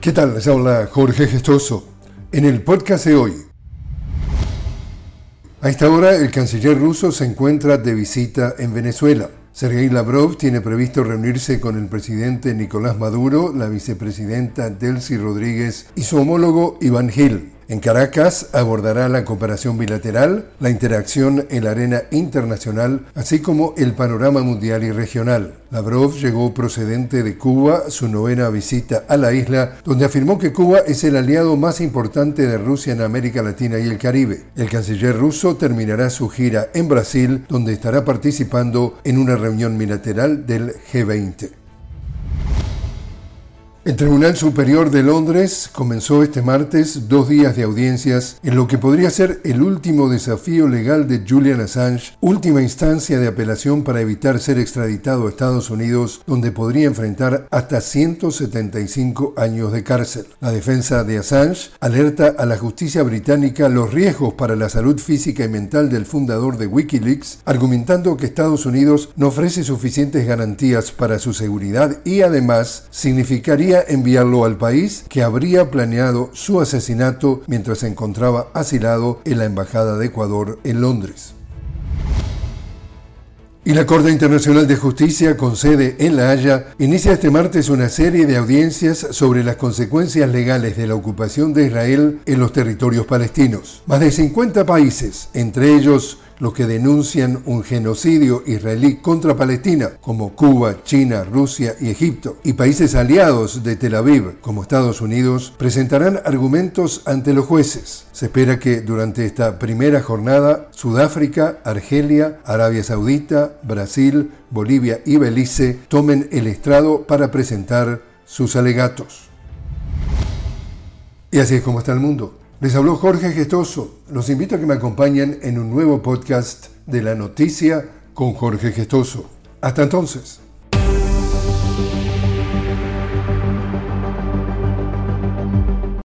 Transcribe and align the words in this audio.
¿Qué 0.00 0.12
tal? 0.12 0.32
Les 0.32 0.46
habla 0.46 0.88
Jorge 0.90 1.26
Gestoso. 1.26 1.86
En 2.32 2.46
el 2.46 2.62
podcast 2.62 3.04
de 3.04 3.16
hoy. 3.16 3.34
A 5.60 5.68
esta 5.68 5.90
hora 5.90 6.16
el 6.16 6.30
canciller 6.30 6.78
ruso 6.78 7.12
se 7.12 7.26
encuentra 7.26 7.76
de 7.76 7.92
visita 7.92 8.54
en 8.58 8.72
Venezuela. 8.72 9.28
Sergei 9.52 9.90
Lavrov 9.90 10.38
tiene 10.38 10.62
previsto 10.62 11.04
reunirse 11.04 11.60
con 11.60 11.76
el 11.76 11.86
presidente 11.88 12.54
Nicolás 12.54 12.98
Maduro, 12.98 13.52
la 13.54 13.68
vicepresidenta 13.68 14.70
Delcy 14.70 15.18
Rodríguez 15.18 15.88
y 15.94 16.04
su 16.04 16.16
homólogo 16.16 16.78
Iván 16.80 17.10
Gil. 17.10 17.52
En 17.70 17.78
Caracas 17.78 18.48
abordará 18.52 19.08
la 19.08 19.24
cooperación 19.24 19.78
bilateral, 19.78 20.46
la 20.58 20.70
interacción 20.70 21.46
en 21.50 21.62
la 21.62 21.70
arena 21.70 22.02
internacional, 22.10 23.06
así 23.14 23.38
como 23.38 23.74
el 23.76 23.92
panorama 23.92 24.42
mundial 24.42 24.82
y 24.82 24.90
regional. 24.90 25.54
Lavrov 25.70 26.16
llegó 26.16 26.52
procedente 26.52 27.22
de 27.22 27.38
Cuba, 27.38 27.84
su 27.88 28.08
novena 28.08 28.48
visita 28.48 29.04
a 29.06 29.16
la 29.16 29.32
isla, 29.32 29.76
donde 29.84 30.04
afirmó 30.04 30.36
que 30.36 30.52
Cuba 30.52 30.80
es 30.80 31.04
el 31.04 31.14
aliado 31.14 31.56
más 31.56 31.80
importante 31.80 32.48
de 32.48 32.58
Rusia 32.58 32.92
en 32.92 33.02
América 33.02 33.40
Latina 33.40 33.78
y 33.78 33.86
el 33.86 33.98
Caribe. 33.98 34.46
El 34.56 34.68
canciller 34.68 35.16
ruso 35.16 35.54
terminará 35.54 36.10
su 36.10 36.28
gira 36.28 36.70
en 36.74 36.88
Brasil, 36.88 37.44
donde 37.48 37.72
estará 37.72 38.04
participando 38.04 38.98
en 39.04 39.16
una 39.16 39.36
reunión 39.36 39.78
bilateral 39.78 40.44
del 40.44 40.72
G20. 40.92 41.59
El 43.90 43.96
Tribunal 43.96 44.36
Superior 44.36 44.92
de 44.92 45.02
Londres 45.02 45.68
comenzó 45.72 46.22
este 46.22 46.42
martes 46.42 47.08
dos 47.08 47.28
días 47.28 47.56
de 47.56 47.64
audiencias 47.64 48.36
en 48.44 48.54
lo 48.54 48.68
que 48.68 48.78
podría 48.78 49.10
ser 49.10 49.40
el 49.42 49.62
último 49.62 50.08
desafío 50.08 50.68
legal 50.68 51.08
de 51.08 51.24
Julian 51.28 51.60
Assange, 51.60 52.12
última 52.20 52.62
instancia 52.62 53.18
de 53.18 53.26
apelación 53.26 53.82
para 53.82 54.00
evitar 54.00 54.38
ser 54.38 54.60
extraditado 54.60 55.26
a 55.26 55.30
Estados 55.30 55.70
Unidos, 55.70 56.22
donde 56.24 56.52
podría 56.52 56.86
enfrentar 56.86 57.48
hasta 57.50 57.80
175 57.80 59.34
años 59.36 59.72
de 59.72 59.82
cárcel. 59.82 60.26
La 60.38 60.52
defensa 60.52 61.02
de 61.02 61.18
Assange 61.18 61.70
alerta 61.80 62.36
a 62.38 62.46
la 62.46 62.58
justicia 62.58 63.02
británica 63.02 63.68
los 63.68 63.92
riesgos 63.92 64.34
para 64.34 64.54
la 64.54 64.68
salud 64.68 65.00
física 65.00 65.42
y 65.42 65.48
mental 65.48 65.90
del 65.90 66.06
fundador 66.06 66.58
de 66.58 66.68
Wikileaks, 66.68 67.40
argumentando 67.44 68.16
que 68.16 68.26
Estados 68.26 68.66
Unidos 68.66 69.08
no 69.16 69.26
ofrece 69.26 69.64
suficientes 69.64 70.28
garantías 70.28 70.92
para 70.92 71.18
su 71.18 71.34
seguridad 71.34 71.98
y 72.04 72.20
además 72.20 72.84
significaría 72.92 73.79
enviarlo 73.88 74.44
al 74.44 74.56
país 74.56 75.04
que 75.08 75.22
habría 75.22 75.70
planeado 75.70 76.30
su 76.32 76.60
asesinato 76.60 77.42
mientras 77.46 77.78
se 77.78 77.88
encontraba 77.88 78.48
asilado 78.54 79.20
en 79.24 79.38
la 79.38 79.44
Embajada 79.44 79.96
de 79.96 80.06
Ecuador 80.06 80.58
en 80.64 80.80
Londres. 80.80 81.34
Y 83.62 83.74
la 83.74 83.84
Corte 83.84 84.10
Internacional 84.10 84.66
de 84.66 84.76
Justicia, 84.76 85.36
con 85.36 85.54
sede 85.54 85.94
en 85.98 86.16
La 86.16 86.30
Haya, 86.30 86.68
inicia 86.78 87.12
este 87.12 87.30
martes 87.30 87.68
una 87.68 87.90
serie 87.90 88.24
de 88.24 88.38
audiencias 88.38 89.06
sobre 89.10 89.44
las 89.44 89.56
consecuencias 89.56 90.30
legales 90.30 90.78
de 90.78 90.86
la 90.86 90.94
ocupación 90.94 91.52
de 91.52 91.66
Israel 91.66 92.20
en 92.24 92.40
los 92.40 92.54
territorios 92.54 93.04
palestinos. 93.04 93.82
Más 93.84 94.00
de 94.00 94.12
50 94.12 94.64
países, 94.64 95.28
entre 95.34 95.74
ellos 95.74 96.18
los 96.40 96.54
que 96.54 96.66
denuncian 96.66 97.42
un 97.46 97.62
genocidio 97.62 98.42
israelí 98.46 98.96
contra 98.96 99.36
Palestina, 99.36 99.90
como 100.00 100.34
Cuba, 100.34 100.82
China, 100.82 101.22
Rusia 101.22 101.76
y 101.80 101.90
Egipto, 101.90 102.38
y 102.42 102.54
países 102.54 102.94
aliados 102.94 103.62
de 103.62 103.76
Tel 103.76 103.94
Aviv, 103.94 104.40
como 104.40 104.62
Estados 104.62 105.00
Unidos, 105.00 105.52
presentarán 105.56 106.20
argumentos 106.24 107.02
ante 107.04 107.34
los 107.34 107.46
jueces. 107.46 108.06
Se 108.12 108.26
espera 108.26 108.58
que 108.58 108.80
durante 108.80 109.26
esta 109.26 109.58
primera 109.58 110.02
jornada 110.02 110.68
Sudáfrica, 110.70 111.58
Argelia, 111.62 112.40
Arabia 112.44 112.82
Saudita, 112.82 113.58
Brasil, 113.62 114.32
Bolivia 114.50 115.00
y 115.04 115.18
Belice 115.18 115.78
tomen 115.88 116.28
el 116.32 116.46
estrado 116.46 117.02
para 117.06 117.30
presentar 117.30 118.02
sus 118.24 118.56
alegatos. 118.56 119.28
Y 121.30 121.38
así 121.38 121.56
es 121.56 121.62
como 121.62 121.78
está 121.78 121.92
el 121.92 122.00
mundo. 122.00 122.39
Les 122.60 122.74
habló 122.74 122.96
Jorge 122.96 123.32
Gestoso. 123.32 124.00
Los 124.10 124.28
invito 124.28 124.54
a 124.54 124.58
que 124.58 124.66
me 124.66 124.74
acompañen 124.74 125.38
en 125.40 125.58
un 125.58 125.70
nuevo 125.70 126.02
podcast 126.02 126.66
de 126.84 127.00
la 127.00 127.14
noticia 127.14 127.88
con 128.12 128.34
Jorge 128.34 128.72
Gestoso. 128.72 129.30
Hasta 129.62 129.82
entonces. 129.82 130.40